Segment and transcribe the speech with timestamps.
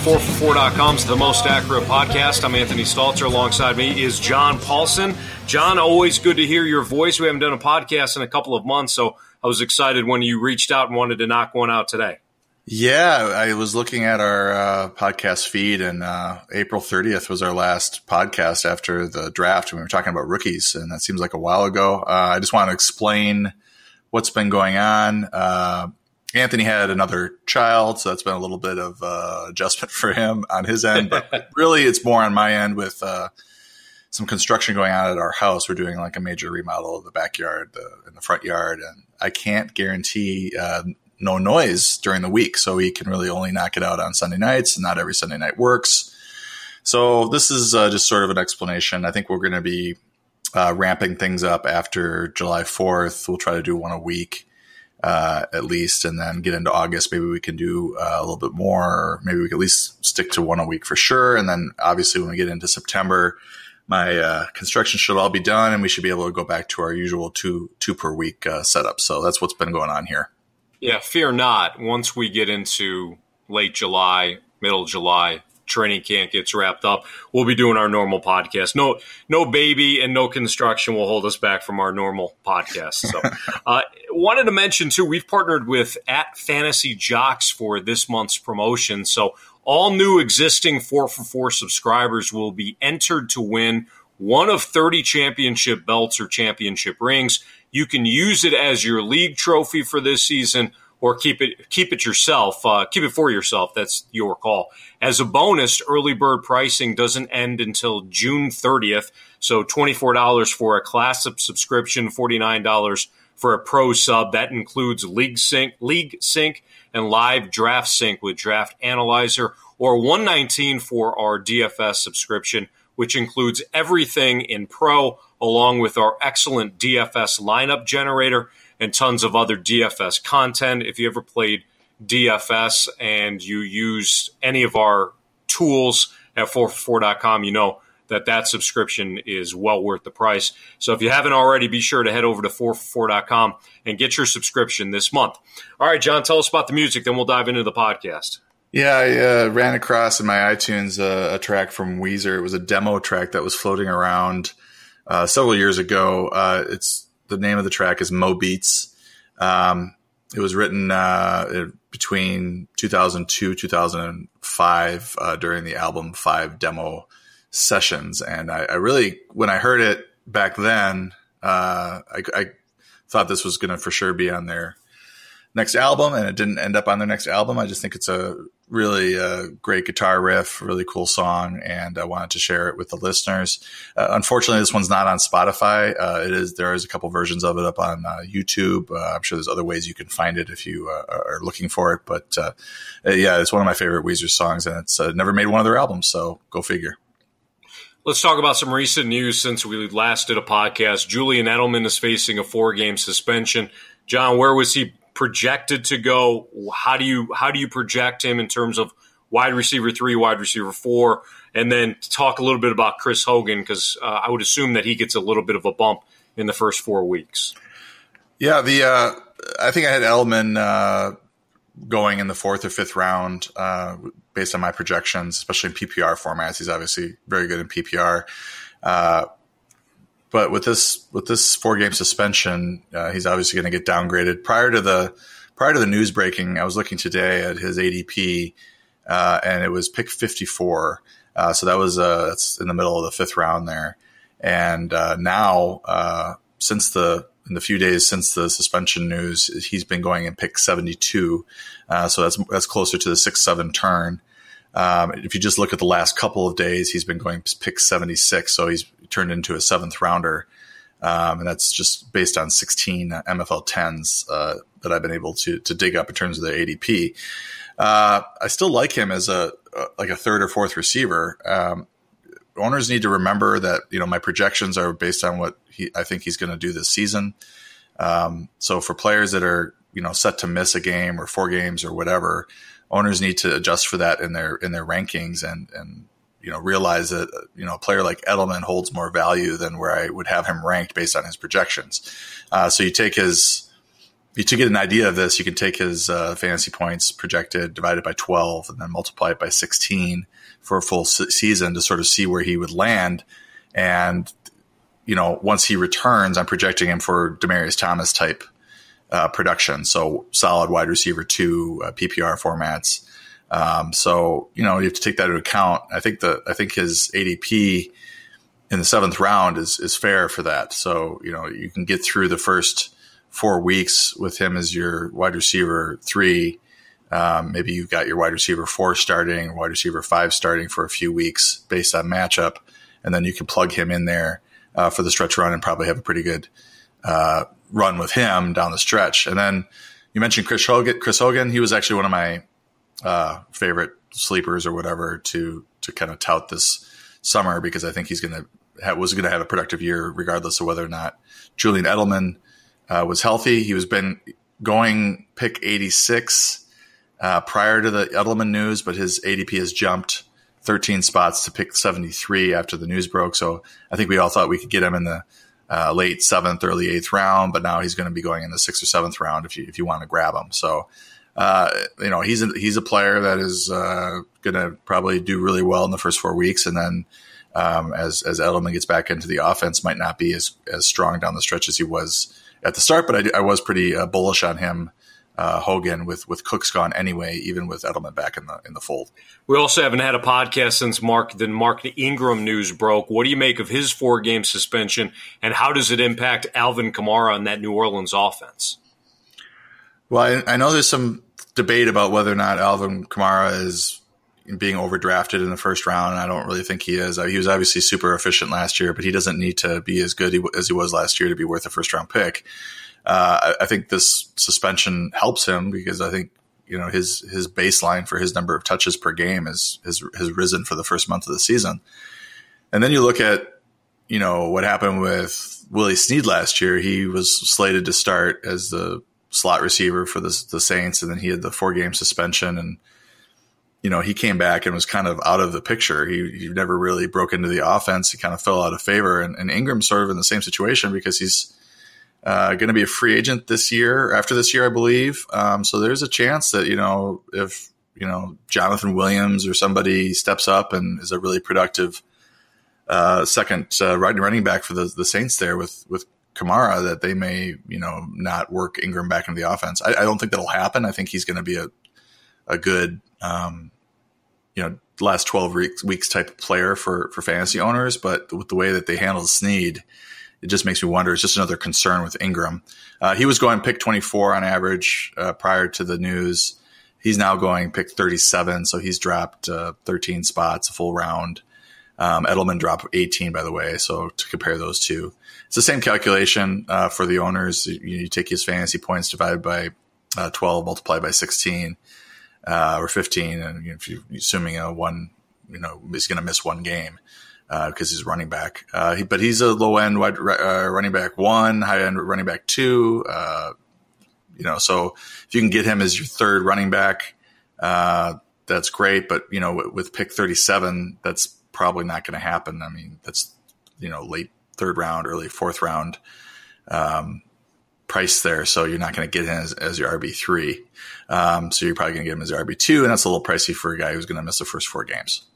[0.00, 2.42] 4for4.com's The Most Accurate Podcast.
[2.42, 3.26] I'm Anthony Stalter.
[3.26, 5.14] Alongside me is John Paulson.
[5.46, 7.20] John, always good to hear your voice.
[7.20, 10.22] We haven't done a podcast in a couple of months, so I was excited when
[10.22, 12.16] you reached out and wanted to knock one out today.
[12.64, 17.52] Yeah, I was looking at our uh, podcast feed, and uh, April 30th was our
[17.52, 19.70] last podcast after the draft.
[19.70, 21.96] We were talking about rookies, and that seems like a while ago.
[21.96, 23.52] Uh, I just want to explain
[24.08, 25.88] what's been going on uh,
[26.34, 30.44] Anthony had another child, so that's been a little bit of uh, adjustment for him
[30.50, 31.10] on his end.
[31.10, 33.30] But really, it's more on my end with uh,
[34.10, 35.68] some construction going on at our house.
[35.68, 39.04] We're doing like a major remodel of the backyard the, and the front yard, and
[39.20, 40.84] I can't guarantee uh,
[41.20, 42.56] no noise during the week.
[42.56, 44.76] So we can really only knock it out on Sunday nights.
[44.76, 46.16] And not every Sunday night works.
[46.82, 49.04] So this is uh, just sort of an explanation.
[49.04, 49.96] I think we're going to be
[50.54, 53.28] uh, ramping things up after July 4th.
[53.28, 54.46] We'll try to do one a week.
[55.02, 57.10] Uh, at least, and then get into August.
[57.10, 59.18] Maybe we can do uh, a little bit more.
[59.24, 61.38] Maybe we can at least stick to one a week for sure.
[61.38, 63.38] And then obviously, when we get into September,
[63.88, 66.68] my uh, construction should all be done, and we should be able to go back
[66.68, 69.00] to our usual two two per week uh, setup.
[69.00, 70.30] So that's what's been going on here.
[70.80, 71.80] Yeah, fear not.
[71.80, 73.16] Once we get into
[73.48, 78.76] late July, middle July, training camp gets wrapped up, we'll be doing our normal podcast.
[78.76, 82.94] No, no baby and no construction will hold us back from our normal podcast.
[82.94, 83.20] So,
[83.66, 89.04] uh, wanted to mention too, we've partnered with at Fantasy Jocks for this month's promotion.
[89.04, 89.34] So,
[89.64, 93.86] all new existing four for four subscribers will be entered to win
[94.18, 97.42] one of 30 championship belts or championship rings.
[97.70, 101.92] You can use it as your league trophy for this season or keep it keep
[101.92, 102.64] it yourself.
[102.64, 103.72] Uh, keep it for yourself.
[103.74, 104.70] That's your call.
[105.00, 109.10] As a bonus, early bird pricing doesn't end until June 30th.
[109.38, 114.32] So $24 for a classic subscription, $49 for a pro sub.
[114.32, 116.62] That includes League Sync, League Sync,
[116.92, 123.62] and Live Draft Sync with Draft Analyzer, or 119 for our DFS subscription, which includes
[123.72, 128.50] everything in pro along with our excellent DFS lineup generator
[128.80, 130.82] and tons of other DFS content.
[130.82, 131.64] If you ever played
[132.04, 135.12] DFS and you used any of our
[135.46, 140.52] tools at 4for4.com, you know that that subscription is well worth the price.
[140.78, 143.54] So if you haven't already, be sure to head over to 4for4.com
[143.86, 145.38] and get your subscription this month.
[145.78, 148.40] All right, John, tell us about the music, then we'll dive into the podcast.
[148.72, 152.36] Yeah, I uh, ran across in my iTunes uh, a track from Weezer.
[152.38, 154.52] It was a demo track that was floating around
[155.08, 156.28] uh, several years ago.
[156.28, 158.94] Uh, it's the name of the track is Mo Beats.
[159.38, 159.94] Um,
[160.34, 167.08] it was written uh, between 2002 2005 uh, during the album Five demo
[167.50, 171.12] sessions, and I, I really when I heard it back then,
[171.42, 172.46] uh, I, I,
[173.08, 174.76] thought this was going to for sure be on their
[175.52, 177.58] next album, and it didn't end up on their next album.
[177.58, 178.36] I just think it's a
[178.70, 182.88] really uh, great guitar riff, really cool song, and I wanted to share it with
[182.88, 183.62] the listeners.
[183.96, 185.94] Uh, unfortunately, this one's not on Spotify.
[185.98, 188.90] Uh, it is there is a couple versions of it up on uh, YouTube.
[188.90, 191.68] Uh, I'm sure there's other ways you can find it if you uh, are looking
[191.68, 192.02] for it.
[192.06, 192.36] But
[193.04, 195.78] yeah, it's one of my favorite Weezer songs, and it's never made one of their
[195.78, 196.96] albums, so go figure.
[198.06, 201.06] Let's talk about some recent news since we last did a podcast.
[201.06, 203.68] Julian Edelman is facing a four game suspension.
[204.06, 206.48] John, where was he projected to go?
[206.74, 208.90] How do you how do you project him in terms of
[209.28, 211.24] wide receiver three, wide receiver four,
[211.54, 214.86] and then talk a little bit about Chris Hogan because uh, I would assume that
[214.86, 216.04] he gets a little bit of a bump
[216.38, 217.54] in the first four weeks.
[218.38, 219.20] Yeah, the uh,
[219.60, 221.16] I think I had Edelman uh,
[221.86, 223.98] going in the fourth or fifth round uh,
[224.32, 226.56] based on my projections, especially in PPR formats.
[226.56, 228.24] He's obviously very good in PPR.
[230.30, 234.44] But with this with this four game suspension, uh, he's obviously going to get downgraded.
[234.44, 235.14] Prior to the
[235.56, 238.54] prior to the news breaking, I was looking today at his ADP,
[239.08, 241.02] uh, and it was pick fifty four.
[241.34, 243.96] Uh, so that was uh, that's in the middle of the fifth round there.
[244.40, 249.84] And uh, now, uh, since the in the few days since the suspension news, he's
[249.84, 251.44] been going in pick seventy two.
[252.08, 254.20] so that's that's closer to the six seven turn.
[254.74, 257.80] Um, if you just look at the last couple of days, he's been going pick
[257.80, 258.54] 76.
[258.54, 260.46] So he's turned into a seventh rounder.
[261.02, 265.58] Um, and that's just based on 16 MFL 10s uh, that I've been able to
[265.60, 267.16] to dig up in terms of the ADP.
[267.78, 271.38] Uh, I still like him as a, a, like a third or fourth receiver.
[271.46, 271.86] Um,
[272.56, 276.04] owners need to remember that you know my projections are based on what he, I
[276.04, 277.34] think he's going to do this season.
[277.98, 281.48] Um, so for players that are you know set to miss a game or four
[281.48, 282.46] games or whatever,
[282.90, 286.06] owners need to adjust for that in their in their rankings and and
[286.40, 289.92] you know realize that you know a player like Edelman holds more value than where
[289.92, 292.02] I would have him ranked based on his projections.
[292.50, 293.70] Uh, so you take his
[294.36, 297.74] you to get an idea of this, you can take his uh, fantasy points projected,
[297.74, 300.26] divided by 12, and then multiply it by 16
[300.60, 303.24] for a full se- season to sort of see where he would land.
[303.74, 304.32] And,
[305.04, 308.44] you know, once he returns, I'm projecting him for Demaryius Thomas type
[309.10, 309.84] uh, production.
[309.84, 313.06] So solid wide receiver two uh, PPR formats.
[313.50, 315.82] Um, so, you know, you have to take that into account.
[315.92, 317.90] I think the, I think his ADP
[318.70, 320.72] in the seventh round is, is fair for that.
[320.72, 322.94] So, you know, you can get through the first,
[323.30, 326.58] four weeks with him as your wide receiver three.
[327.10, 330.90] Um, maybe you've got your wide receiver four starting, wide receiver five starting for a
[330.90, 332.56] few weeks based on matchup,
[333.02, 334.42] and then you can plug him in there
[334.74, 336.48] uh, for the stretch run and probably have a pretty good
[337.02, 339.26] uh, run with him down the stretch.
[339.26, 339.64] And then
[340.12, 341.00] you mentioned Chris Hogan.
[341.00, 342.42] Chris Hogan, he was actually one of my
[343.04, 346.86] uh, favorite sleepers or whatever to to kind of tout this
[347.22, 350.60] summer because I think he's going to was going to have a productive year regardless
[350.60, 351.18] of whether or not
[351.56, 352.36] Julian Edelman
[352.88, 353.62] uh, was healthy.
[353.62, 354.20] He was been
[354.62, 356.66] going pick 86
[357.20, 360.24] uh, prior to the Edelman news, but his ADP has jumped
[360.62, 363.34] 13 spots to pick 73 after the news broke.
[363.34, 365.22] So I think we all thought we could get him in the
[365.70, 368.58] uh, late seventh, early eighth round, but now he's going to be going in the
[368.58, 370.50] sixth or seventh round if you if you want to grab him.
[370.50, 370.88] So.
[371.36, 371.70] Uh,
[372.00, 375.62] you know he's a, he's a player that is uh, going to probably do really
[375.62, 377.04] well in the first four weeks, and then
[377.54, 381.20] um, as as Edelman gets back into the offense, might not be as as strong
[381.20, 384.06] down the stretch as he was at the start, but I, I was pretty uh,
[384.06, 384.90] bullish on him.
[385.38, 388.80] Uh, Hogan with with Cooks gone anyway, even with Edelman back in the in the
[388.80, 389.10] fold.
[389.46, 393.08] We also haven't had a podcast since Mark the Mark Ingram news broke.
[393.08, 396.92] What do you make of his four game suspension, and how does it impact Alvin
[396.92, 398.76] Kamara on that New Orleans offense?
[400.10, 401.22] Well, I, I know there's some
[401.54, 404.00] debate about whether or not Alvin Kamara is
[404.58, 406.18] being overdrafted in the first round.
[406.18, 407.18] I don't really think he is.
[407.18, 410.14] Uh, he was obviously super efficient last year, but he doesn't need to be as
[410.14, 412.44] good as he was last year to be worth a first round pick.
[413.06, 416.30] Uh, I, I think this suspension helps him because I think
[416.66, 420.32] you know his his baseline for his number of touches per game is has has
[420.32, 421.80] risen for the first month of the season.
[422.72, 423.60] And then you look at
[424.08, 426.78] you know what happened with Willie Snead last year.
[426.78, 431.18] He was slated to start as the slot receiver for the, the Saints, and then
[431.18, 432.78] he had the four game suspension and
[433.82, 436.06] you know, he came back and was kind of out of the picture.
[436.06, 438.10] He, he never really broke into the offense.
[438.10, 439.22] He kind of fell out of favor.
[439.22, 441.54] And, and Ingram's sort of in the same situation because he's
[442.24, 445.24] uh, going to be a free agent this year, after this year, I believe.
[445.32, 450.12] Um, so there's a chance that, you know, if, you know, Jonathan Williams or somebody
[450.12, 452.02] steps up and is a really productive
[452.88, 457.14] uh, second uh, running back for the, the Saints there with, with Kamara, that they
[457.14, 459.80] may, you know, not work Ingram back into the offense.
[459.82, 460.84] I, I don't think that'll happen.
[460.84, 461.68] I think he's going to be a,
[462.46, 463.70] a good um,
[464.54, 468.54] you know last 12 weeks, type of player for for fantasy owners but with the
[468.54, 469.82] way that they handled Snead
[470.42, 471.12] it just makes me wonder.
[471.12, 472.62] It's just another concern with Ingram.
[473.00, 476.56] Uh, he was going pick 24 on average uh, prior to the news.
[476.98, 481.42] He's now going pick 37 so he's dropped uh, 13 spots a full round.
[481.98, 485.12] Um, Edelman dropped 18 by the way so to compare those two.
[485.46, 487.66] It's the same calculation uh, for the owners.
[487.66, 489.70] You, you, take his fantasy points divided by
[490.16, 491.76] uh, 12 multiplied by 16
[492.46, 495.10] uh, or 15, and if you're assuming a one,
[495.50, 496.98] you know, he's going to miss one game
[497.50, 498.64] because uh, he's running back.
[498.72, 502.24] Uh, he, but he's a low end wide uh, running back one, high end running
[502.24, 503.04] back two.
[503.08, 503.52] Uh,
[504.36, 504.94] you know, so
[505.26, 507.14] if you can get him as your third running back,
[507.58, 508.14] uh,
[508.46, 509.08] that's great.
[509.08, 512.62] But you know, with, with pick 37, that's probably not going to happen.
[512.62, 513.34] I mean, that's
[513.80, 515.98] you know late third round, early fourth round.
[516.68, 517.22] Um,
[517.88, 520.62] price there, so you're not going to get him as, as your RB three.
[521.08, 523.08] Um, so you're probably going to get him as your RB two, and that's a
[523.08, 525.26] little pricey for a guy who's going to miss the first four games.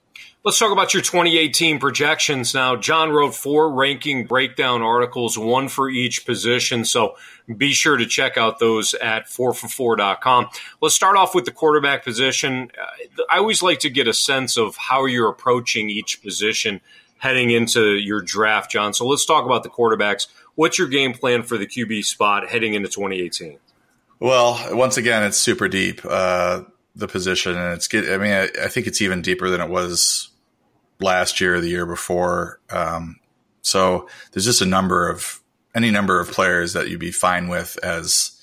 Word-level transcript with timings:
Let's 0.44 0.58
talk 0.58 0.72
about 0.72 0.92
your 0.92 1.02
2018 1.02 1.78
projections 1.78 2.52
now. 2.52 2.76
John 2.76 3.10
wrote 3.10 3.34
four 3.34 3.72
ranking 3.72 4.26
breakdown 4.26 4.82
articles, 4.82 5.38
one 5.38 5.68
for 5.68 5.88
each 5.88 6.26
position. 6.26 6.84
So 6.84 7.16
be 7.56 7.72
sure 7.72 7.96
to 7.96 8.04
check 8.04 8.36
out 8.36 8.58
those 8.58 8.92
at 8.94 9.26
4for4.com. 9.26 10.48
Let's 10.82 10.94
start 10.94 11.16
off 11.16 11.34
with 11.34 11.46
the 11.46 11.50
quarterback 11.50 12.04
position. 12.04 12.70
Uh, 12.78 13.22
I 13.30 13.38
always 13.38 13.62
like 13.62 13.78
to 13.80 13.90
get 13.90 14.06
a 14.06 14.12
sense 14.12 14.58
of 14.58 14.76
how 14.76 15.06
you're 15.06 15.30
approaching 15.30 15.88
each 15.88 16.22
position 16.22 16.82
heading 17.24 17.50
into 17.50 17.94
your 17.94 18.20
draft, 18.20 18.70
John. 18.70 18.92
So 18.92 19.06
let's 19.06 19.24
talk 19.24 19.46
about 19.46 19.62
the 19.62 19.70
quarterbacks. 19.70 20.26
What's 20.56 20.78
your 20.78 20.88
game 20.88 21.14
plan 21.14 21.42
for 21.42 21.56
the 21.56 21.66
QB 21.66 22.04
spot 22.04 22.48
heading 22.48 22.74
into 22.74 22.88
2018? 22.88 23.58
Well, 24.20 24.76
once 24.76 24.98
again, 24.98 25.22
it's 25.22 25.38
super 25.38 25.66
deep, 25.66 26.02
uh, 26.04 26.64
the 26.94 27.08
position, 27.08 27.56
and 27.56 27.74
it's 27.74 27.88
good. 27.88 28.10
I 28.10 28.18
mean, 28.18 28.32
I, 28.32 28.64
I, 28.64 28.68
think 28.68 28.86
it's 28.86 29.02
even 29.02 29.22
deeper 29.22 29.50
than 29.50 29.60
it 29.60 29.68
was 29.68 30.30
last 31.00 31.40
year 31.40 31.56
or 31.56 31.60
the 31.60 31.68
year 31.68 31.86
before. 31.86 32.60
Um, 32.70 33.16
so 33.62 34.08
there's 34.32 34.44
just 34.44 34.62
a 34.62 34.66
number 34.66 35.08
of 35.08 35.40
any 35.74 35.90
number 35.90 36.20
of 36.20 36.30
players 36.30 36.74
that 36.74 36.88
you'd 36.88 37.00
be 37.00 37.10
fine 37.10 37.48
with 37.48 37.76
as, 37.82 38.40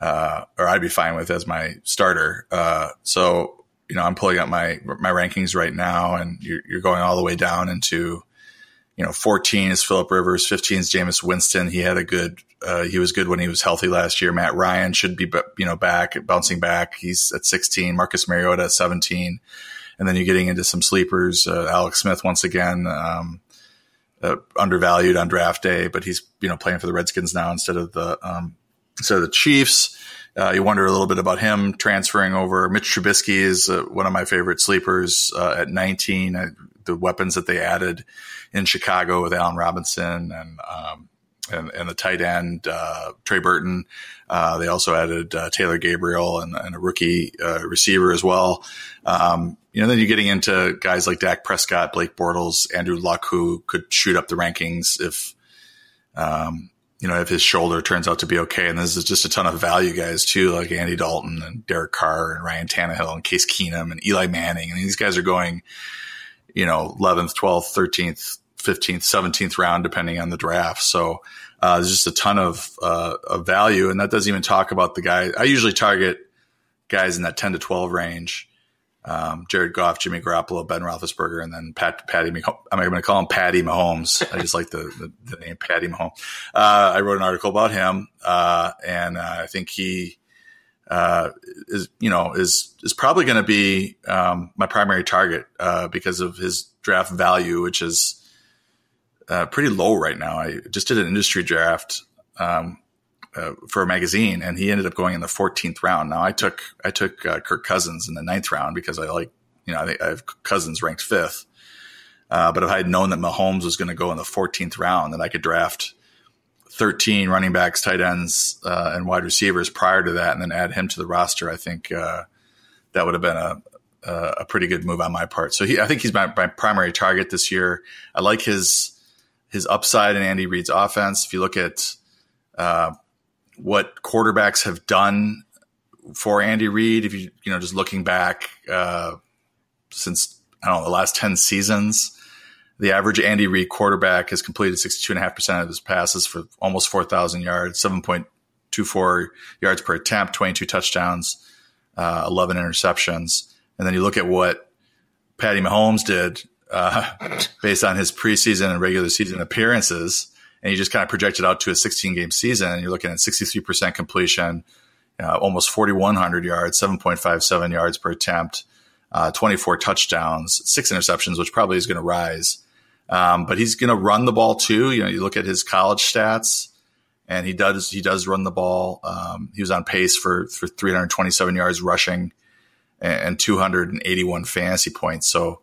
uh, 0.00 0.44
or 0.58 0.68
I'd 0.68 0.80
be 0.80 0.88
fine 0.88 1.16
with 1.16 1.30
as 1.30 1.46
my 1.46 1.74
starter. 1.82 2.46
Uh, 2.52 2.90
so 3.02 3.64
you 3.88 3.96
know, 3.96 4.04
I'm 4.04 4.14
pulling 4.14 4.38
up 4.38 4.48
my 4.48 4.80
my 4.84 5.10
rankings 5.10 5.54
right 5.54 5.74
now, 5.74 6.14
and 6.14 6.38
you're, 6.40 6.62
you're 6.66 6.80
going 6.80 7.02
all 7.02 7.16
the 7.16 7.22
way 7.22 7.36
down 7.36 7.68
into 7.68 8.22
you 8.96 9.04
know, 9.04 9.12
14 9.12 9.70
is 9.70 9.82
Philip 9.82 10.10
Rivers, 10.10 10.46
15 10.46 10.78
is 10.78 10.90
Jameis 10.90 11.22
Winston. 11.22 11.68
He 11.68 11.78
had 11.78 11.96
a 11.96 12.04
good, 12.04 12.40
uh, 12.64 12.82
he 12.84 12.98
was 12.98 13.12
good 13.12 13.28
when 13.28 13.38
he 13.38 13.48
was 13.48 13.62
healthy 13.62 13.88
last 13.88 14.20
year. 14.20 14.32
Matt 14.32 14.54
Ryan 14.54 14.92
should 14.92 15.16
be, 15.16 15.30
you 15.58 15.64
know, 15.64 15.76
back, 15.76 16.14
bouncing 16.26 16.60
back. 16.60 16.94
He's 16.94 17.32
at 17.34 17.44
16. 17.44 17.96
Marcus 17.96 18.28
Mariota 18.28 18.64
at 18.64 18.72
17. 18.72 19.40
and 19.98 20.08
then 20.08 20.16
you're 20.16 20.24
getting 20.24 20.48
into 20.48 20.64
some 20.64 20.82
sleepers. 20.82 21.46
Uh, 21.46 21.68
Alex 21.70 22.00
Smith 22.00 22.24
once 22.24 22.44
again. 22.44 22.86
Um, 22.86 23.40
uh, 24.22 24.36
undervalued 24.56 25.16
on 25.16 25.28
draft 25.28 25.62
day, 25.62 25.88
but 25.88 26.04
he's 26.04 26.22
you 26.40 26.48
know 26.48 26.56
playing 26.56 26.78
for 26.78 26.86
the 26.86 26.92
Redskins 26.92 27.34
now 27.34 27.50
instead 27.50 27.76
of 27.76 27.92
the 27.92 28.18
um, 28.22 28.56
instead 28.98 29.16
of 29.16 29.22
the 29.22 29.28
Chiefs. 29.28 29.98
Uh, 30.36 30.52
you 30.54 30.62
wonder 30.62 30.86
a 30.86 30.90
little 30.90 31.06
bit 31.06 31.18
about 31.18 31.40
him 31.40 31.74
transferring 31.74 32.32
over. 32.32 32.68
Mitch 32.68 32.94
Trubisky 32.94 33.36
is 33.36 33.68
uh, 33.68 33.82
one 33.90 34.06
of 34.06 34.12
my 34.12 34.24
favorite 34.24 34.60
sleepers 34.60 35.30
uh, 35.36 35.56
at 35.58 35.68
19. 35.68 36.36
Uh, 36.36 36.46
the 36.84 36.96
weapons 36.96 37.34
that 37.34 37.46
they 37.46 37.60
added 37.60 38.04
in 38.52 38.64
Chicago 38.64 39.22
with 39.22 39.32
Allen 39.32 39.56
Robinson 39.56 40.32
and 40.32 40.58
um, 40.68 41.08
and, 41.50 41.70
and, 41.70 41.88
the 41.88 41.94
tight 41.94 42.20
end 42.20 42.68
uh, 42.68 43.12
Trey 43.24 43.40
Burton. 43.40 43.84
Uh, 44.30 44.58
they 44.58 44.68
also 44.68 44.94
added 44.94 45.34
Taylor 45.52 45.76
Gabriel 45.76 46.40
and, 46.40 46.54
and 46.54 46.74
a 46.74 46.78
rookie 46.78 47.32
receiver 47.64 48.12
as 48.12 48.22
well. 48.22 48.64
Um, 49.04 49.58
you 49.72 49.80
know, 49.80 49.88
then 49.88 49.98
you're 49.98 50.06
getting 50.06 50.28
into 50.28 50.78
guys 50.80 51.06
like 51.06 51.18
Dak 51.18 51.44
Prescott, 51.44 51.92
Blake 51.92 52.16
Bortles, 52.16 52.72
Andrew 52.74 52.96
Luck, 52.96 53.26
who 53.26 53.64
could 53.66 53.92
shoot 53.92 54.16
up 54.16 54.28
the 54.28 54.36
rankings 54.36 55.00
if 55.00 55.34
um, 56.14 56.70
you 57.02 57.08
know, 57.08 57.20
if 57.20 57.28
his 57.28 57.42
shoulder 57.42 57.82
turns 57.82 58.06
out 58.06 58.20
to 58.20 58.26
be 58.26 58.38
okay. 58.38 58.68
And 58.68 58.78
there's 58.78 59.02
just 59.02 59.24
a 59.24 59.28
ton 59.28 59.46
of 59.46 59.60
value 59.60 59.92
guys 59.92 60.24
too, 60.24 60.52
like 60.52 60.70
Andy 60.70 60.94
Dalton 60.94 61.42
and 61.42 61.66
Derek 61.66 61.90
Carr 61.90 62.32
and 62.34 62.44
Ryan 62.44 62.68
Tannehill 62.68 63.14
and 63.14 63.24
Case 63.24 63.44
Keenum 63.44 63.90
and 63.90 64.06
Eli 64.06 64.28
Manning. 64.28 64.70
And 64.70 64.78
these 64.78 64.94
guys 64.94 65.18
are 65.18 65.22
going, 65.22 65.62
you 66.54 66.64
know, 66.64 66.96
11th, 67.00 67.34
12th, 67.34 67.74
13th, 67.74 68.38
15th, 68.62 69.02
17th 69.02 69.58
round, 69.58 69.84
depending 69.84 70.20
on 70.20 70.30
the 70.30 70.36
draft. 70.36 70.82
So, 70.82 71.22
uh, 71.60 71.76
there's 71.76 71.90
just 71.90 72.06
a 72.06 72.12
ton 72.12 72.38
of, 72.38 72.70
uh, 72.82 73.16
of 73.28 73.46
value. 73.46 73.90
And 73.90 74.00
that 74.00 74.10
doesn't 74.10 74.28
even 74.28 74.42
talk 74.42 74.72
about 74.72 74.94
the 74.94 75.02
guy. 75.02 75.30
I 75.38 75.44
usually 75.44 75.72
target 75.72 76.18
guys 76.88 77.16
in 77.16 77.22
that 77.22 77.36
10 77.36 77.52
to 77.52 77.58
12 77.58 77.92
range 77.92 78.48
um, 79.04 79.46
Jared 79.48 79.72
Goff, 79.72 79.98
Jimmy 79.98 80.20
Garoppolo, 80.20 80.66
Ben 80.66 80.82
Roethlisberger, 80.82 81.42
and 81.42 81.52
then 81.52 81.72
Pat, 81.74 82.06
Patty. 82.06 82.28
I'm 82.28 82.78
going 82.78 82.92
to 82.92 83.02
call 83.02 83.18
him 83.18 83.26
Patty 83.26 83.62
Mahomes. 83.62 84.22
I 84.32 84.40
just 84.40 84.54
like 84.54 84.70
the, 84.70 84.92
the, 84.98 85.12
the 85.24 85.44
name 85.44 85.56
Patty 85.56 85.88
Mahomes. 85.88 86.12
Uh, 86.54 86.92
I 86.94 87.00
wrote 87.00 87.16
an 87.16 87.22
article 87.22 87.50
about 87.50 87.72
him, 87.72 88.08
uh, 88.24 88.72
and 88.86 89.16
uh, 89.16 89.36
I 89.40 89.46
think 89.46 89.70
he 89.70 90.18
uh, 90.88 91.30
is, 91.68 91.88
you 91.98 92.10
know, 92.10 92.34
is 92.34 92.74
is 92.82 92.92
probably 92.92 93.24
going 93.24 93.36
to 93.36 93.42
be 93.42 93.96
um, 94.06 94.52
my 94.56 94.66
primary 94.66 95.04
target 95.04 95.46
uh, 95.58 95.88
because 95.88 96.20
of 96.20 96.36
his 96.36 96.64
draft 96.82 97.10
value, 97.12 97.60
which 97.62 97.82
is 97.82 98.21
uh, 99.28 99.46
pretty 99.46 99.68
low 99.68 99.94
right 99.94 100.18
now. 100.18 100.38
I 100.38 100.58
just 100.70 100.88
did 100.88 100.98
an 100.98 101.06
industry 101.06 101.42
draft. 101.42 102.02
Um, 102.38 102.78
uh, 103.34 103.52
for 103.66 103.82
a 103.82 103.86
magazine, 103.86 104.42
and 104.42 104.58
he 104.58 104.70
ended 104.70 104.84
up 104.84 104.94
going 104.94 105.14
in 105.14 105.22
the 105.22 105.26
14th 105.26 105.82
round. 105.82 106.10
Now 106.10 106.22
I 106.22 106.32
took 106.32 106.60
I 106.84 106.90
took 106.90 107.24
uh, 107.24 107.40
Kirk 107.40 107.64
Cousins 107.64 108.06
in 108.06 108.12
the 108.12 108.22
ninth 108.22 108.52
round 108.52 108.74
because 108.74 108.98
I 108.98 109.06
like 109.06 109.30
you 109.64 109.72
know 109.72 109.80
I, 109.80 109.96
I 110.02 110.08
have 110.08 110.26
Cousins 110.42 110.82
ranked 110.82 111.00
fifth. 111.00 111.46
Uh, 112.30 112.52
but 112.52 112.62
if 112.62 112.70
I 112.70 112.76
had 112.76 112.88
known 112.88 113.10
that 113.10 113.18
Mahomes 113.18 113.64
was 113.64 113.76
going 113.76 113.88
to 113.88 113.94
go 113.94 114.10
in 114.10 114.16
the 114.16 114.22
14th 114.22 114.78
round, 114.78 115.12
then 115.12 115.20
I 115.20 115.28
could 115.28 115.42
draft 115.42 115.92
13 116.70 117.28
running 117.28 117.52
backs, 117.52 117.82
tight 117.82 118.00
ends, 118.00 118.58
uh, 118.64 118.92
and 118.94 119.06
wide 119.06 119.24
receivers 119.24 119.68
prior 119.68 120.02
to 120.02 120.12
that, 120.12 120.32
and 120.32 120.40
then 120.40 120.52
add 120.52 120.72
him 120.72 120.88
to 120.88 120.98
the 120.98 121.06
roster. 121.06 121.50
I 121.50 121.56
think 121.56 121.92
uh, 121.92 122.24
that 122.92 123.04
would 123.04 123.14
have 123.14 123.22
been 123.22 123.36
a 123.36 123.62
a 124.04 124.44
pretty 124.44 124.66
good 124.66 124.84
move 124.84 125.00
on 125.00 125.12
my 125.12 125.26
part. 125.26 125.54
So 125.54 125.64
he, 125.64 125.78
I 125.78 125.86
think 125.86 126.02
he's 126.02 126.12
my, 126.12 126.32
my 126.36 126.48
primary 126.48 126.92
target 126.92 127.30
this 127.30 127.52
year. 127.52 127.82
I 128.14 128.20
like 128.20 128.42
his 128.42 128.91
his 129.52 129.66
upside 129.66 130.16
in 130.16 130.22
Andy 130.22 130.46
Reid's 130.46 130.70
offense. 130.70 131.24
If 131.24 131.32
you 131.32 131.40
look 131.40 131.56
at 131.56 131.94
uh, 132.58 132.92
what 133.56 134.02
quarterbacks 134.02 134.64
have 134.64 134.86
done 134.86 135.44
for 136.14 136.42
Andy 136.42 136.68
Reid. 136.68 137.04
If 137.04 137.14
you 137.14 137.30
you 137.44 137.52
know 137.52 137.58
just 137.58 137.74
looking 137.74 138.04
back 138.04 138.50
uh, 138.70 139.16
since 139.90 140.40
I 140.62 140.68
don't 140.68 140.78
know 140.78 140.84
the 140.84 140.90
last 140.90 141.16
ten 141.16 141.36
seasons, 141.36 142.18
the 142.78 142.92
average 142.92 143.20
Andy 143.20 143.46
Reid 143.46 143.68
quarterback 143.68 144.30
has 144.30 144.42
completed 144.42 144.78
sixty 144.78 145.06
two 145.06 145.12
and 145.12 145.18
a 145.18 145.22
half 145.22 145.34
percent 145.34 145.62
of 145.62 145.68
his 145.68 145.80
passes 145.80 146.26
for 146.26 146.44
almost 146.60 146.88
four 146.88 147.04
thousand 147.04 147.42
yards, 147.42 147.80
seven 147.80 148.02
point 148.02 148.26
two 148.70 148.84
four 148.84 149.30
yards 149.60 149.82
per 149.82 149.94
attempt, 149.94 150.34
twenty 150.34 150.52
two 150.52 150.66
touchdowns, 150.66 151.36
uh, 151.96 152.24
eleven 152.26 152.56
interceptions, 152.56 153.52
and 153.78 153.86
then 153.86 153.94
you 153.94 154.02
look 154.02 154.16
at 154.16 154.26
what 154.26 154.70
Patty 155.38 155.60
Mahomes 155.60 156.04
did 156.04 156.42
uh, 156.72 157.38
based 157.62 157.84
on 157.84 157.96
his 157.96 158.10
preseason 158.10 158.70
and 158.70 158.80
regular 158.80 159.08
season 159.08 159.40
appearances 159.40 160.32
and 160.62 160.70
you 160.70 160.76
just 160.76 160.92
kind 160.92 161.02
of 161.02 161.08
project 161.08 161.38
it 161.38 161.44
out 161.44 161.60
to 161.60 161.70
a 161.70 161.74
16 161.74 162.14
game 162.14 162.30
season, 162.30 162.70
and 162.70 162.82
you're 162.82 162.90
looking 162.90 163.10
at 163.10 163.18
63% 163.18 163.94
completion, 163.94 164.64
uh, 165.20 165.36
almost 165.36 165.70
4,100 165.70 166.44
yards, 166.44 166.80
7.57 166.80 167.72
yards 167.72 167.98
per 167.98 168.12
attempt, 168.12 168.64
uh, 169.10 169.30
24 169.32 169.76
touchdowns, 169.78 170.62
six 170.64 170.92
interceptions, 170.92 171.38
which 171.38 171.52
probably 171.52 171.76
is 171.76 171.86
going 171.86 171.96
to 171.96 172.02
rise. 172.02 172.58
Um, 173.08 173.44
but 173.44 173.58
he's 173.58 173.74
going 173.74 173.88
to 173.88 173.96
run 173.96 174.24
the 174.24 174.32
ball 174.32 174.54
too. 174.54 174.92
You 174.92 175.02
know, 175.02 175.08
you 175.08 175.20
look 175.20 175.36
at 175.36 175.44
his 175.44 175.62
college 175.62 176.00
stats, 176.00 176.68
and 177.28 177.46
he 177.46 177.52
does 177.52 177.90
he 177.90 178.00
does 178.00 178.26
run 178.26 178.44
the 178.44 178.50
ball. 178.50 179.00
Um, 179.04 179.50
he 179.54 179.62
was 179.62 179.70
on 179.70 179.84
pace 179.84 180.16
for 180.16 180.46
for 180.48 180.66
327 180.66 181.54
yards 181.56 181.82
rushing 181.82 182.32
and 183.00 183.38
281 183.38 184.44
fantasy 184.44 184.90
points. 184.90 185.28
So 185.28 185.60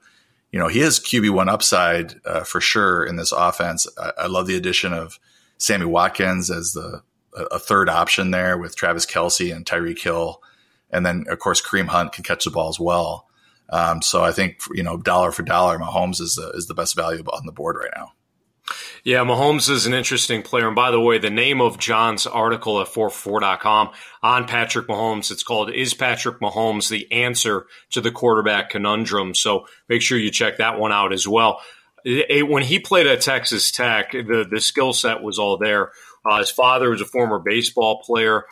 you 0.52 0.60
know, 0.60 0.68
he 0.68 0.80
has 0.80 1.00
QB1 1.00 1.48
upside 1.48 2.16
uh, 2.26 2.44
for 2.44 2.60
sure 2.60 3.06
in 3.06 3.16
this 3.16 3.32
offense. 3.32 3.88
I, 3.98 4.12
I, 4.20 4.28
love 4.28 4.48
the 4.48 4.56
addition 4.56 4.94
of 4.94 5.20
Sammy 5.58 5.86
Watkins 5.86 6.50
as 6.50 6.74
the 6.74 7.04
a 7.52 7.60
third 7.60 7.90
option 7.90 8.32
there 8.32 8.58
with 8.58 8.76
Travis 8.76 9.06
Kelce 9.06 9.56
and 9.56 9.66
Tyreek 9.66 10.00
Hill. 10.00 10.42
And 10.90 11.06
then, 11.06 11.26
of 11.30 11.40
course, 11.40 11.62
Kareem 11.62 11.88
Hunt 11.88 12.12
can 12.12 12.24
catch 12.24 12.46
the 12.46 12.52
ball 12.52 12.70
as 12.70 12.80
well. 12.80 13.28
Um, 13.70 14.02
so 14.02 14.24
I 14.24 14.32
think, 14.32 14.62
you 14.74 14.82
know, 14.82 14.98
dollar 14.98 15.32
for 15.32 15.44
dollar, 15.44 15.78
Mahomes 15.78 16.20
is 16.22 16.36
the, 16.36 16.50
is 16.52 16.68
the 16.68 16.74
best 16.74 16.96
value 16.96 17.24
on 17.32 17.46
the 17.46 17.52
board 17.52 17.78
right 17.78 17.92
now. 17.96 18.14
Yeah, 19.04 19.24
Mahomes 19.24 19.70
is 19.70 19.86
an 19.86 19.94
interesting 19.94 20.42
player. 20.42 20.68
And 20.68 20.76
by 20.76 20.92
the 20.92 21.00
way, 21.00 21.18
the 21.18 21.30
name 21.30 21.62
of 21.62 21.80
John's 21.80 22.28
article 22.28 22.82
at 22.82 22.88
44.com 22.88 23.90
on 24.22 24.48
Patrick 24.48 24.88
Mahomes, 24.88 25.32
it's 25.32 25.44
called 25.44 25.72
Is 25.72 25.94
Patrick 25.94 26.40
Mahomes 26.40 26.90
the 26.90 27.12
Answer 27.12 27.66
to 27.92 28.02
the 28.02 28.12
Quarterback 28.12 28.70
Conundrum? 28.70 29.34
So 29.36 29.68
make 29.88 30.02
sure 30.02 30.18
you 30.18 30.32
check 30.32 30.58
that 30.58 30.80
one 30.80 30.92
out 30.92 31.14
as 31.14 31.28
well. 31.28 31.62
When 32.06 32.64
he 32.64 32.80
played 32.80 33.08
at 33.08 33.22
Texas 33.22 33.72
Tech, 33.72 34.12
the, 34.12 34.46
the 34.50 34.62
skill 34.62 34.94
set 34.94 35.22
was 35.22 35.38
all 35.38 35.58
there. 35.58 35.92
Uh, 36.26 36.40
his 36.40 36.52
father 36.52 36.90
was 36.90 37.02
a 37.02 37.06
former 37.06 37.40
baseball 37.40 38.02
player. 38.02 38.46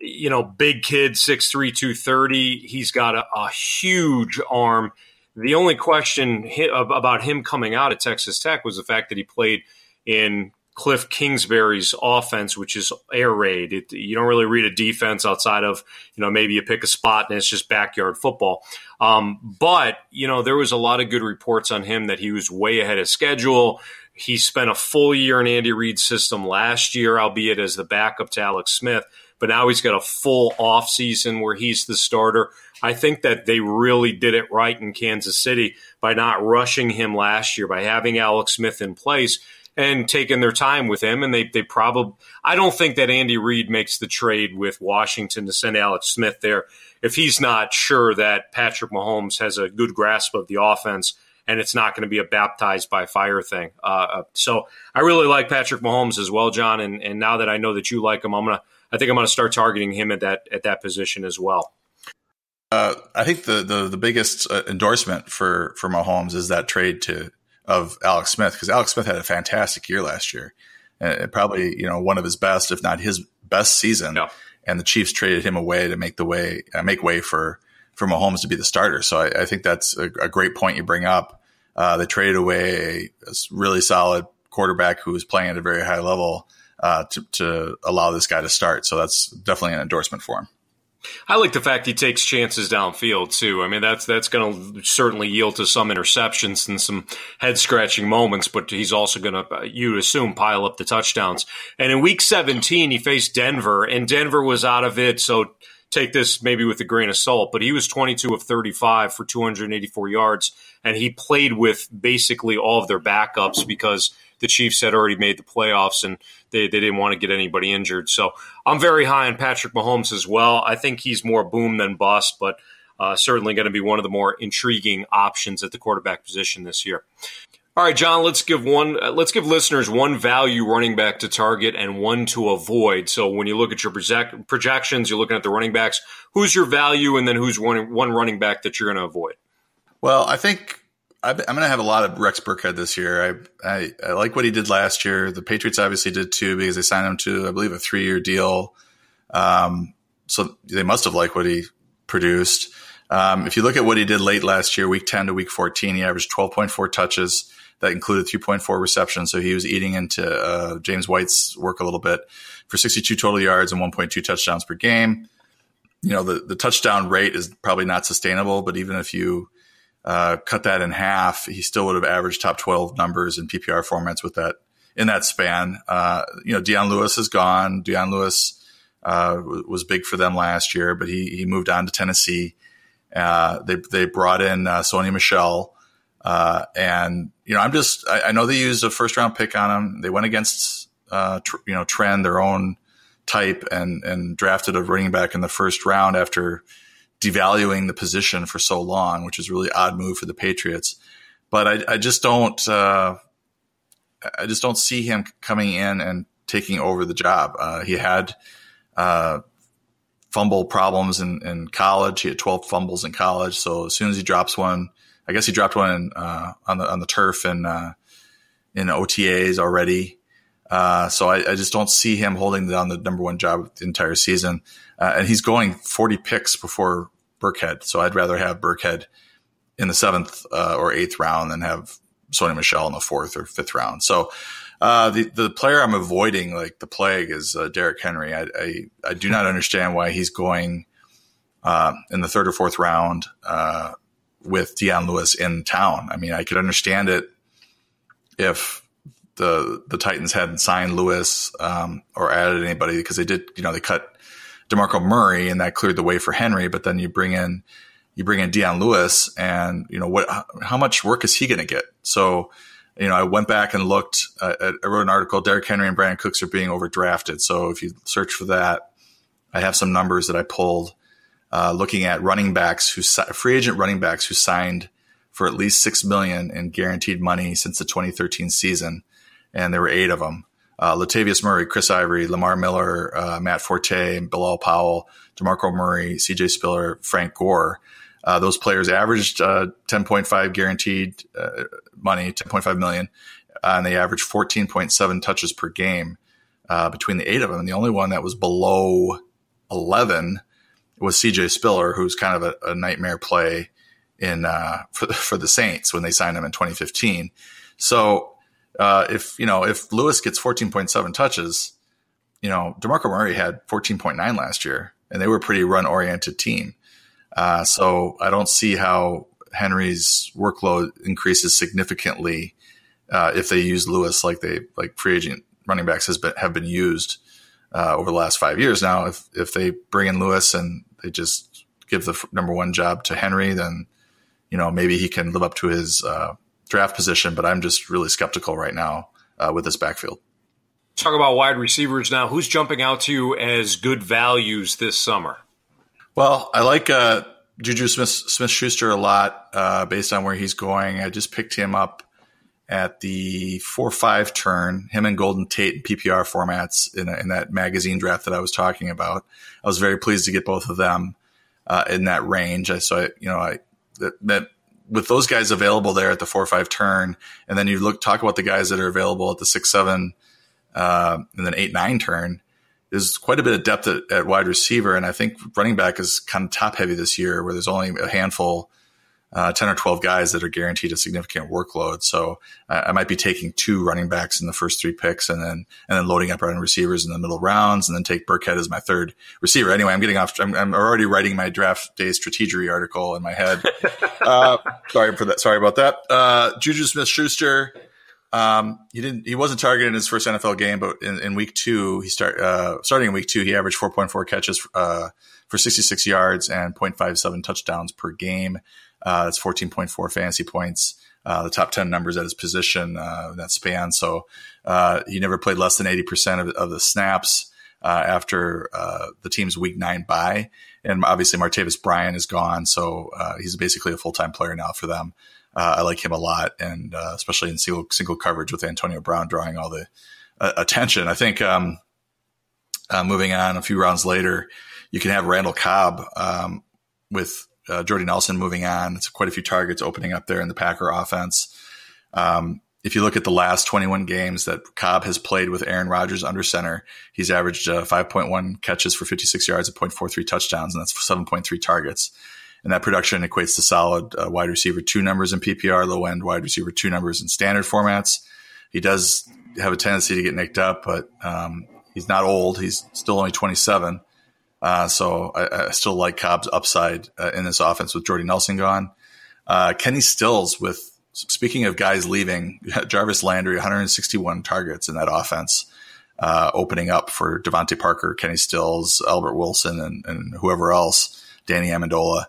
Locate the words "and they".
41.22-41.44, 116.04-116.68, 293.62-293.96, 315.10-315.26, 330.54-331.10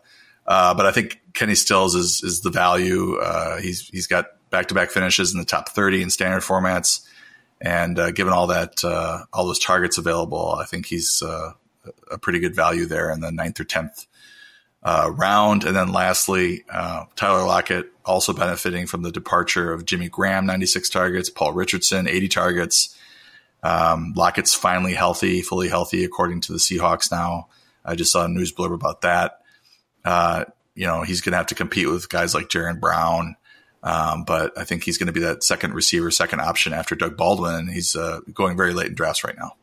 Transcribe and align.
Uh, 0.46 0.74
but 0.74 0.86
I 0.86 0.92
think 0.92 1.22
Kenny 1.34 1.56
Stills 1.56 1.96
is 1.96 2.22
is 2.22 2.42
the 2.42 2.50
value. 2.50 3.16
Uh, 3.16 3.62
he's 3.62 3.88
he's 3.88 4.08
got 4.08 4.26
back 4.50 4.68
to 4.68 4.74
back 4.74 4.92
finishes 4.92 5.34
in 5.34 5.40
the 5.40 5.46
top 5.46 5.70
30 5.70 6.02
in 6.02 6.10
standard 6.10 6.44
formats. 6.44 7.08
And 7.62 7.96
given 8.14 8.34
all 8.34 8.48
that, 8.48 8.84
all 8.84 9.46
those 9.46 9.60
targets 9.60 9.98
available, 9.98 10.58
I 10.60 10.66
think 10.66 10.86
he's 10.86 11.24
a 12.12 12.18
pretty 12.18 12.40
good 12.40 12.56
value 12.56 12.86
there 12.86 13.12
in 13.12 13.22
the 13.22 13.32
ninth 13.32 13.60
or 13.60 13.64
tenth 13.64 14.06
uh, 14.84 15.12
round. 15.14 15.64
And 15.64 15.76
then 15.76 15.92
lastly, 15.92 16.64
uh, 16.70 17.06
Tyler 17.16 17.46
Lockett 17.46 17.92
also 18.06 18.34
benefiting 18.34 18.86
from 18.86 19.02
the 19.02 19.12
departure 19.12 19.74
of 19.74 19.86
Jimmy 19.86 20.10
Graham, 20.10 20.46
96 20.46 20.90
targets, 20.90 21.30
Paul 21.30 21.54
Richardson, 21.54 22.08
80 22.08 22.28
targets. 22.28 22.96
Um, 23.64 24.14
Lockett's 24.16 24.54
finally 24.54 24.94
healthy, 24.94 25.42
fully 25.42 25.70
healthy, 25.70 26.04
according 26.04 26.42
to 26.42 26.52
the 26.52 26.60
Seahawks 26.60 27.12
now. 27.12 27.48
I 27.84 27.96
just 27.96 28.12
saw 28.12 28.26
a 28.26 28.28
news 28.28 28.54
blurb 28.54 28.74
about 28.76 29.02
that. 29.02 29.40
Uh, 30.04 30.46
you 30.76 30.86
know, 30.86 31.02
he's 31.02 31.22
going 31.22 31.32
to 31.32 31.38
have 31.38 31.48
to 31.48 31.56
compete 31.56 31.90
with 31.90 32.08
guys 32.10 32.36
like 32.36 32.50
Jaron 32.50 32.80
Brown. 32.80 33.36
Um, 33.82 34.24
but 34.24 34.58
I 34.58 34.66
think 34.66 34.84
he's 34.84 34.98
going 34.98 35.08
to 35.08 35.14
be 35.14 35.22
that 35.22 35.44
second 35.44 35.74
receiver, 35.74 36.12
second 36.12 36.42
option 36.42 36.74
after 36.74 36.96
Doug 36.96 37.18
Baldwin. 37.18 37.68
He's 37.68 37.96
uh, 37.96 38.20
going 38.34 38.58
very 38.58 38.74
late 38.74 38.88
in 38.88 38.96
drafts 38.96 39.24
right 39.24 39.38
now. 39.38 39.56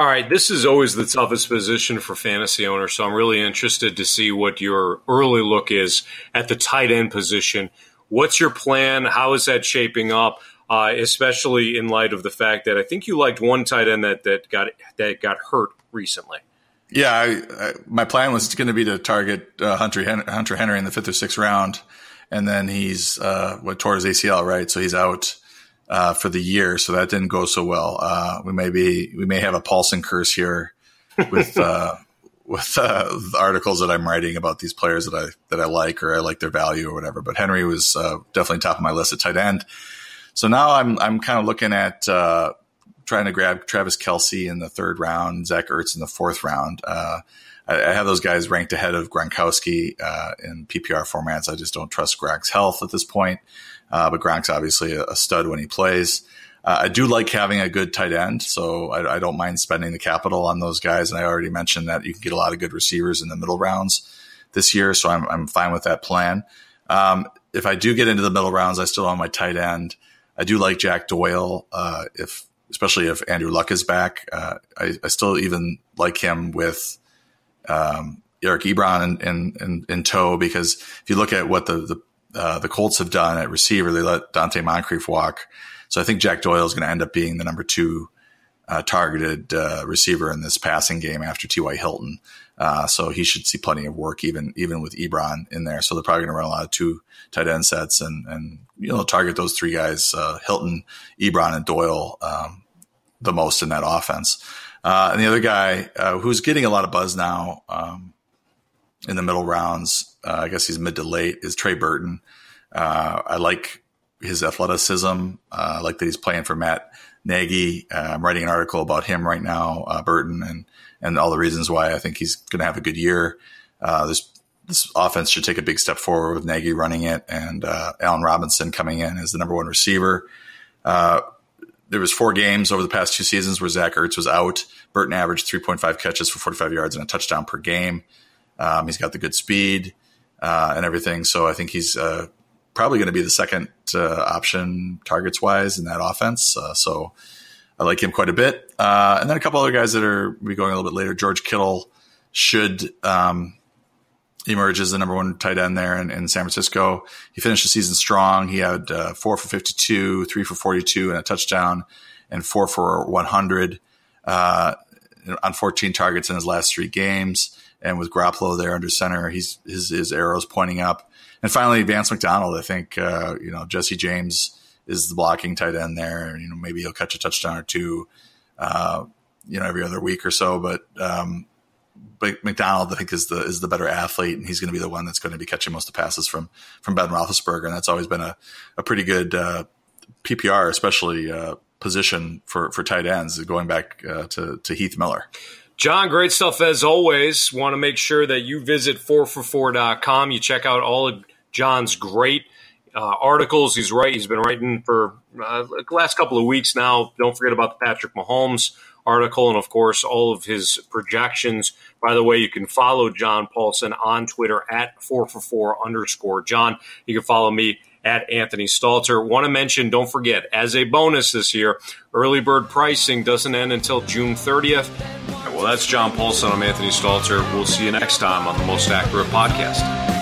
All 0.00 0.06
right, 0.06 0.28
this 0.28 0.48
is 0.48 0.64
always 0.64 0.94
the 0.94 1.04
toughest 1.04 1.48
position 1.48 1.98
for 1.98 2.14
fantasy 2.14 2.64
owners, 2.68 2.92
so 2.92 3.04
I'm 3.04 3.12
really 3.12 3.44
interested 3.44 3.96
to 3.96 4.04
see 4.04 4.30
what 4.30 4.60
your 4.60 5.00
early 5.08 5.42
look 5.42 5.72
is 5.72 6.04
at 6.32 6.46
the 6.46 6.54
tight 6.54 6.92
end 6.92 7.10
position. 7.10 7.68
What's 8.08 8.38
your 8.38 8.50
plan? 8.50 9.06
How 9.06 9.32
is 9.34 9.46
that 9.46 9.64
shaping 9.64 10.12
up? 10.12 10.38
Uh, 10.70 10.92
especially 10.96 11.76
in 11.76 11.88
light 11.88 12.12
of 12.12 12.22
the 12.22 12.30
fact 12.30 12.66
that 12.66 12.76
I 12.76 12.84
think 12.84 13.08
you 13.08 13.18
liked 13.18 13.40
one 13.40 13.64
tight 13.64 13.88
end 13.88 14.04
that 14.04 14.22
that 14.22 14.48
got 14.50 14.68
that 14.98 15.20
got 15.20 15.38
hurt 15.50 15.70
recently. 15.90 16.38
Yeah, 16.90 17.12
I, 17.12 17.64
I, 17.64 17.72
my 17.86 18.04
plan 18.04 18.32
was 18.32 18.54
going 18.54 18.68
to 18.68 18.74
be 18.74 18.84
to 18.84 18.98
target 18.98 19.50
uh, 19.60 19.76
Hunter 19.78 20.04
Hunter 20.30 20.54
Henry 20.54 20.78
in 20.78 20.84
the 20.84 20.90
fifth 20.92 21.08
or 21.08 21.12
sixth 21.12 21.38
round, 21.38 21.80
and 22.30 22.46
then 22.46 22.68
he's 22.68 23.18
uh, 23.18 23.58
what 23.62 23.80
tore 23.80 23.96
his 23.96 24.04
ACL, 24.04 24.46
right? 24.46 24.70
So 24.70 24.78
he's 24.78 24.94
out 24.94 25.36
uh, 25.88 26.14
for 26.14 26.28
the 26.28 26.40
year, 26.40 26.78
so 26.78 26.92
that 26.92 27.08
didn't 27.08 27.28
go 27.28 27.44
so 27.44 27.64
well. 27.64 27.98
Uh, 28.00 28.40
we 28.44 28.52
may 28.52 28.70
be 28.70 29.12
we 29.16 29.24
may 29.24 29.40
have 29.40 29.54
a 29.54 29.60
Paulson 29.60 30.02
curse 30.02 30.32
here 30.32 30.74
with 31.30 31.58
uh, 31.58 31.94
with 32.44 32.76
uh, 32.78 33.04
the 33.32 33.38
articles 33.38 33.80
that 33.80 33.90
I'm 33.90 34.06
writing 34.06 34.36
about 34.36 34.58
these 34.58 34.72
players 34.72 35.06
that 35.06 35.14
I 35.14 35.26
that 35.48 35.60
I 35.60 35.66
like 35.66 36.02
or 36.02 36.14
I 36.14 36.20
like 36.20 36.40
their 36.40 36.50
value 36.50 36.88
or 36.88 36.94
whatever. 36.94 37.22
But 37.22 37.36
Henry 37.36 37.64
was 37.64 37.96
uh, 37.96 38.18
definitely 38.32 38.60
top 38.60 38.76
of 38.76 38.82
my 38.82 38.92
list 38.92 39.12
at 39.12 39.20
tight 39.20 39.36
end. 39.36 39.64
So 40.34 40.48
now 40.48 40.72
I'm 40.72 40.98
I'm 40.98 41.20
kind 41.20 41.38
of 41.38 41.46
looking 41.46 41.72
at 41.72 42.06
uh, 42.08 42.52
trying 43.06 43.24
to 43.24 43.32
grab 43.32 43.66
Travis 43.66 43.96
Kelce 43.96 44.50
in 44.50 44.58
the 44.58 44.68
third 44.68 45.00
round, 45.00 45.46
Zach 45.46 45.68
Ertz 45.68 45.94
in 45.94 46.00
the 46.00 46.06
fourth 46.06 46.44
round. 46.44 46.80
I, 46.86 47.22
I, 47.66 47.92
have 47.92 48.06
those 48.06 48.20
guys 48.20 48.48
ranked 48.48 48.72
ahead 48.72 48.94
of 48.94 49.10
Gronkowski 49.10 49.94
in 50.42 50.66
PPR 50.66 51.06
formats. 51.06 51.50
I 51.50 51.54
just 51.54 51.74
don't 51.74 51.90
trust 51.90 52.18
Gronk's 52.18 52.50
health 52.50 52.82
at 52.82 52.90
this 52.90 53.04
point. 53.04 53.40
Uh, 53.90 54.10
but 54.10 54.20
Gronk's 54.20 54.50
obviously 54.50 54.92
a, 54.92 55.16
stud 55.16 55.46
when 55.46 55.58
he 55.58 55.66
plays. 55.66 56.22
Uh, 56.64 56.80
I 56.82 56.88
do 56.88 57.06
like 57.06 57.30
having 57.30 57.60
a 57.60 57.68
good 57.68 57.92
tight 57.92 58.12
end, 58.12 58.42
so 58.42 58.90
I, 58.90 59.16
I, 59.16 59.18
don't 59.18 59.36
mind 59.36 59.60
spending 59.60 59.92
the 59.92 59.98
capital 59.98 60.46
on 60.46 60.60
those 60.60 60.80
guys. 60.80 61.10
And 61.10 61.18
I 61.18 61.24
already 61.24 61.48
mentioned 61.48 61.88
that 61.88 62.04
you 62.04 62.12
can 62.12 62.20
get 62.20 62.32
a 62.32 62.36
lot 62.36 62.52
of 62.52 62.58
good 62.58 62.72
receivers 62.72 63.22
in 63.22 63.28
the 63.28 63.36
middle 63.36 63.58
rounds 63.58 64.14
this 64.52 64.74
year, 64.74 64.92
so 64.92 65.08
I'm, 65.08 65.26
I'm 65.28 65.46
fine 65.46 65.72
with 65.72 65.84
that 65.84 66.02
plan. 66.02 66.44
Um, 66.90 67.26
if 67.52 67.64
I 67.64 67.74
do 67.74 67.94
get 67.94 68.08
into 68.08 68.22
the 68.22 68.30
middle 68.30 68.52
rounds, 68.52 68.78
I 68.78 68.84
still 68.84 69.06
own 69.06 69.18
my 69.18 69.28
tight 69.28 69.56
end. 69.56 69.96
I 70.36 70.44
do 70.44 70.58
like 70.58 70.78
Jack 70.78 71.08
Doyle, 71.08 71.66
uh, 71.72 72.04
if 72.14 72.46
especially 72.70 73.06
if 73.06 73.22
Andrew 73.28 73.50
Luck 73.50 73.70
is 73.70 73.82
back. 73.82 74.28
Uh, 74.32 74.56
I, 74.76 74.94
I, 75.02 75.08
still 75.08 75.38
even 75.38 75.78
like 75.96 76.18
him 76.18 76.52
with 76.52 76.98
um, 77.68 78.22
Eric 78.42 78.62
Ebron 78.62 79.02
in, 79.02 79.28
in, 79.28 79.56
in, 79.60 79.86
in, 79.88 80.02
tow 80.02 80.36
because 80.36 80.74
if 80.74 81.04
you 81.06 81.16
look 81.16 81.32
at 81.32 81.48
what 81.48 81.66
the, 81.66 81.78
the 81.78 82.00
uh, 82.38 82.58
the 82.58 82.68
Colts 82.68 82.98
have 82.98 83.10
done 83.10 83.36
at 83.36 83.50
receiver. 83.50 83.90
They 83.90 84.00
let 84.00 84.32
Donte 84.32 84.62
Moncrief 84.62 85.08
walk. 85.08 85.48
So 85.88 86.00
I 86.00 86.04
think 86.04 86.20
Jack 86.20 86.40
Doyle 86.42 86.64
is 86.64 86.72
going 86.72 86.84
to 86.84 86.90
end 86.90 87.02
up 87.02 87.12
being 87.12 87.38
the 87.38 87.44
number 87.44 87.64
two 87.64 88.08
uh, 88.68 88.82
targeted 88.82 89.52
uh, 89.52 89.84
receiver 89.86 90.30
in 90.30 90.42
this 90.42 90.58
passing 90.58 91.00
game 91.00 91.22
after 91.22 91.48
T.Y. 91.48 91.76
Hilton. 91.76 92.20
Uh, 92.58 92.86
so 92.86 93.08
he 93.08 93.24
should 93.24 93.46
see 93.46 93.58
plenty 93.58 93.86
of 93.86 93.96
work 93.96 94.24
even 94.24 94.52
even 94.56 94.80
with 94.80 94.94
Ebron 94.96 95.50
in 95.50 95.64
there. 95.64 95.80
So 95.80 95.94
they're 95.94 96.02
probably 96.02 96.26
going 96.26 96.34
to 96.34 96.36
run 96.36 96.44
a 96.44 96.48
lot 96.48 96.64
of 96.64 96.70
two 96.70 97.02
tight 97.30 97.48
end 97.48 97.64
sets 97.64 98.00
and 98.00 98.26
and 98.26 98.58
you 98.78 98.88
know 98.88 99.04
target 99.04 99.36
those 99.36 99.56
three 99.56 99.72
guys: 99.72 100.12
uh, 100.12 100.38
Hilton, 100.46 100.84
Ebron, 101.20 101.54
and 101.54 101.64
Doyle 101.64 102.18
um, 102.20 102.64
the 103.20 103.32
most 103.32 103.62
in 103.62 103.70
that 103.70 103.84
offense. 103.86 104.44
Uh, 104.84 105.10
and 105.12 105.20
the 105.20 105.26
other 105.26 105.40
guy 105.40 105.82
who's 106.20 106.40
getting 106.40 106.64
a 106.64 106.70
lot 106.70 106.84
of 106.84 106.92
buzz 106.92 107.16
now 107.16 107.62
um, 107.68 108.12
in 109.08 109.16
the 109.16 109.22
middle 109.22 109.44
rounds 109.44 110.16
uh, 110.24 110.40
I 110.42 110.48
guess 110.48 110.66
he's 110.66 110.78
mid 110.78 110.96
to 110.96 111.02
late, 111.02 111.38
is 111.42 111.54
Trey 111.54 111.74
Burton. 111.74 112.20
Uh, 112.72 113.22
I 113.26 113.36
like 113.36 113.82
his 114.20 114.42
athleticism. 114.42 115.08
Uh, 115.08 115.34
I 115.50 115.80
like 115.80 115.98
that 115.98 116.04
he's 116.04 116.16
playing 116.16 116.44
for 116.44 116.54
Matt 116.54 116.90
Nagy. 117.24 117.86
Uh, 117.90 118.10
I'm 118.14 118.24
writing 118.24 118.42
an 118.42 118.48
article 118.48 118.82
about 118.82 119.04
him 119.04 119.26
right 119.26 119.42
now, 119.42 119.84
uh, 119.84 120.02
Burton, 120.02 120.42
and 120.42 120.64
and 121.00 121.18
all 121.18 121.30
the 121.30 121.38
reasons 121.38 121.70
why 121.70 121.94
I 121.94 121.98
think 121.98 122.18
he's 122.18 122.36
going 122.36 122.58
to 122.58 122.66
have 122.66 122.76
a 122.76 122.82
good 122.82 122.96
year. 122.96 123.38
this 123.80 124.30
this 124.66 124.90
offense 124.94 125.30
should 125.30 125.44
take 125.44 125.56
a 125.56 125.62
big 125.62 125.78
step 125.78 125.96
forward 125.96 126.34
with 126.34 126.44
Nagy 126.44 126.74
running 126.74 127.04
it 127.04 127.24
and 127.26 127.64
Allen 127.64 128.22
Robinson 128.22 128.70
coming 128.70 128.98
in 128.98 129.16
as 129.16 129.32
the 129.32 129.38
number 129.38 129.54
one 129.54 129.66
receiver 129.66 130.28
there 131.90 132.00
was 132.00 132.12
four 132.12 132.32
games 132.32 132.70
over 132.70 132.82
the 132.82 132.88
past 132.88 133.14
two 133.14 133.24
seasons 133.24 133.60
where 133.60 133.70
Zach 133.70 133.94
Ertz 133.94 134.16
was 134.16 134.26
out. 134.26 134.66
Burton 134.92 135.14
averaged 135.14 135.50
3.5 135.50 135.98
catches 135.98 136.28
for 136.28 136.38
45 136.38 136.72
yards 136.72 136.94
and 136.94 137.02
a 137.02 137.06
touchdown 137.06 137.44
per 137.44 137.58
game. 137.58 138.04
Um, 138.58 138.86
he's 138.86 138.96
got 138.96 139.12
the 139.12 139.18
good 139.18 139.34
speed 139.34 139.94
uh, 140.40 140.74
and 140.76 140.84
everything. 140.84 141.24
So 141.24 141.46
I 141.46 141.52
think 141.52 141.70
he's 141.70 141.96
uh, 141.96 142.26
probably 142.74 142.98
going 142.98 143.06
to 143.06 143.12
be 143.12 143.22
the 143.22 143.30
second 143.30 143.68
uh, 143.94 144.22
option 144.22 145.00
targets 145.04 145.40
wise 145.40 145.78
in 145.78 145.84
that 145.84 146.00
offense. 146.02 146.56
Uh, 146.56 146.74
so 146.74 147.12
I 147.78 147.84
like 147.84 148.02
him 148.02 148.12
quite 148.12 148.28
a 148.28 148.34
bit. 148.34 148.72
Uh, 148.78 149.18
and 149.20 149.30
then 149.30 149.36
a 149.36 149.40
couple 149.40 149.60
other 149.60 149.72
guys 149.72 149.92
that 149.92 150.04
are 150.04 150.30
be 150.30 150.54
going 150.54 150.72
a 150.72 150.76
little 150.76 150.90
bit 150.90 150.96
later. 150.96 151.14
George 151.14 151.44
Kittle 151.44 151.88
should, 152.32 152.92
um, 153.02 153.54
emerges 154.46 154.90
the 154.90 154.98
number 154.98 155.14
one 155.14 155.36
tight 155.36 155.58
end 155.58 155.76
there 155.76 156.00
in, 156.00 156.10
in 156.10 156.28
San 156.28 156.44
Francisco. 156.44 157.04
He 157.32 157.40
finished 157.40 157.64
the 157.64 157.68
season 157.68 157.94
strong. 157.94 158.48
He 158.48 158.58
had 158.58 158.90
uh, 158.90 159.14
four 159.14 159.36
for 159.36 159.48
52, 159.48 160.24
three 160.24 160.44
for 160.44 160.54
42 160.54 161.10
and 161.10 161.18
a 161.18 161.22
touchdown 161.22 161.84
and 162.30 162.44
four 162.44 162.66
for 162.66 163.06
100 163.06 163.80
uh, 164.24 164.74
on 165.42 165.52
14 165.52 165.92
targets 165.92 166.30
in 166.30 166.36
his 166.36 166.46
last 166.46 166.74
three 166.74 166.88
games. 166.88 167.58
And 167.80 167.98
with 167.98 168.10
Garoppolo 168.10 168.58
there 168.58 168.74
under 168.74 168.88
center, 168.88 169.28
he's 169.30 169.58
his, 169.64 169.90
his 169.90 170.12
arrows 170.12 170.44
pointing 170.44 170.80
up. 170.80 171.10
And 171.42 171.52
finally, 171.52 171.82
Vance 171.82 172.10
McDonald. 172.10 172.58
I 172.58 172.62
think 172.62 172.98
uh, 172.98 173.36
you 173.40 173.50
know 173.50 173.64
Jesse 173.66 173.96
James 173.96 174.58
is 174.86 175.08
the 175.08 175.14
blocking 175.14 175.54
tight 175.54 175.76
end 175.76 175.96
there. 175.96 176.36
You 176.36 176.48
know 176.48 176.56
maybe 176.56 176.80
he'll 176.80 176.92
catch 176.92 177.14
a 177.14 177.18
touchdown 177.18 177.56
or 177.56 177.62
two, 177.62 178.08
uh, 178.58 179.04
you 179.46 179.60
know 179.60 179.66
every 179.66 179.84
other 179.84 180.00
week 180.00 180.26
or 180.26 180.30
so. 180.32 180.58
But 180.58 180.82
um, 181.00 181.46
but 182.18 182.42
McDonald, 182.42 182.92
I 182.92 182.96
think, 182.96 183.12
is 183.12 183.26
the 183.28 183.42
is 183.42 183.60
the 183.60 183.68
better 183.68 183.86
athlete, 183.86 184.36
and 184.36 184.46
he's 184.46 184.60
going 184.60 184.68
to 184.68 184.72
be 184.72 184.82
the 184.82 184.88
one 184.88 185.04
that's 185.04 185.18
going 185.18 185.32
to 185.32 185.38
be 185.38 185.46
catching 185.46 185.72
most 185.72 185.88
of 185.88 185.94
the 185.94 186.00
passes 186.00 186.26
from 186.26 186.50
from 186.82 186.94
Ben 186.94 187.08
Roethlisberger, 187.08 187.66
and 187.66 187.74
that's 187.74 187.88
always 187.88 188.06
been 188.06 188.20
a, 188.20 188.36
a 188.76 188.82
pretty 188.82 189.04
good 189.04 189.34
uh, 189.34 189.64
PPR, 190.24 190.68
especially 190.68 191.30
uh, 191.30 191.56
position 191.80 192.42
for 192.44 192.70
for 192.72 192.82
tight 192.82 193.06
ends, 193.06 193.38
going 193.44 193.66
back 193.66 194.04
uh, 194.08 194.26
to 194.28 194.58
to 194.58 194.74
Heath 194.74 194.98
Miller. 194.98 195.26
John, 195.78 196.08
great 196.08 196.32
stuff 196.32 196.60
as 196.60 196.82
always. 196.82 197.52
Want 197.52 197.72
to 197.72 197.76
make 197.76 197.98
sure 197.98 198.26
that 198.26 198.40
you 198.40 198.64
visit 198.64 198.96
4for4.com. 198.96 200.32
You 200.32 200.40
check 200.40 200.66
out 200.66 200.82
all 200.82 201.06
of 201.06 201.24
John's 201.52 201.94
great 201.94 202.46
uh, 202.96 203.14
articles. 203.20 203.76
He's 203.76 203.92
right. 203.92 204.12
He's 204.12 204.26
been 204.26 204.40
writing 204.40 204.82
for 204.84 205.14
uh, 205.40 205.62
the 205.62 205.84
last 205.92 206.16
couple 206.16 206.36
of 206.36 206.46
weeks 206.46 206.74
now. 206.74 207.12
Don't 207.16 207.38
forget 207.38 207.52
about 207.52 207.78
the 207.78 207.86
Patrick 207.86 208.12
Mahomes 208.16 208.76
article 209.06 209.50
and, 209.50 209.56
of 209.56 209.70
course, 209.70 210.02
all 210.02 210.32
of 210.32 210.46
his 210.46 210.80
projections. 210.90 211.74
By 212.02 212.12
the 212.12 212.24
way, 212.24 212.38
you 212.38 212.50
can 212.50 212.66
follow 212.66 213.08
John 213.08 213.46
Paulson 213.46 213.92
on 213.92 214.26
Twitter 214.26 214.64
at 214.68 214.98
4for4 215.00 215.74
underscore 215.86 216.42
John. 216.42 216.78
You 217.06 217.14
can 217.14 217.22
follow 217.22 217.52
me 217.52 217.78
at 218.04 218.28
Anthony 218.32 218.64
Stalter. 218.64 219.24
Want 219.24 219.44
to 219.44 219.50
mention, 219.50 219.90
don't 219.90 220.10
forget, 220.10 220.46
as 220.52 220.74
a 220.74 220.82
bonus 220.82 221.30
this 221.30 221.54
year, 221.54 221.78
early 222.12 222.40
bird 222.40 222.68
pricing 222.68 223.22
doesn't 223.22 223.54
end 223.54 223.72
until 223.72 224.00
June 224.00 224.34
30th. 224.34 225.47
Well, 225.58 225.66
that's 225.66 225.84
John 225.84 226.12
Paulson. 226.12 226.52
I'm 226.52 226.62
Anthony 226.62 226.90
Stalter. 226.90 227.42
We'll 227.52 227.66
see 227.66 227.84
you 227.84 227.90
next 227.90 228.18
time 228.18 228.46
on 228.46 228.56
the 228.56 228.64
Most 228.64 228.90
Accurate 228.90 229.26
Podcast. 229.26 230.17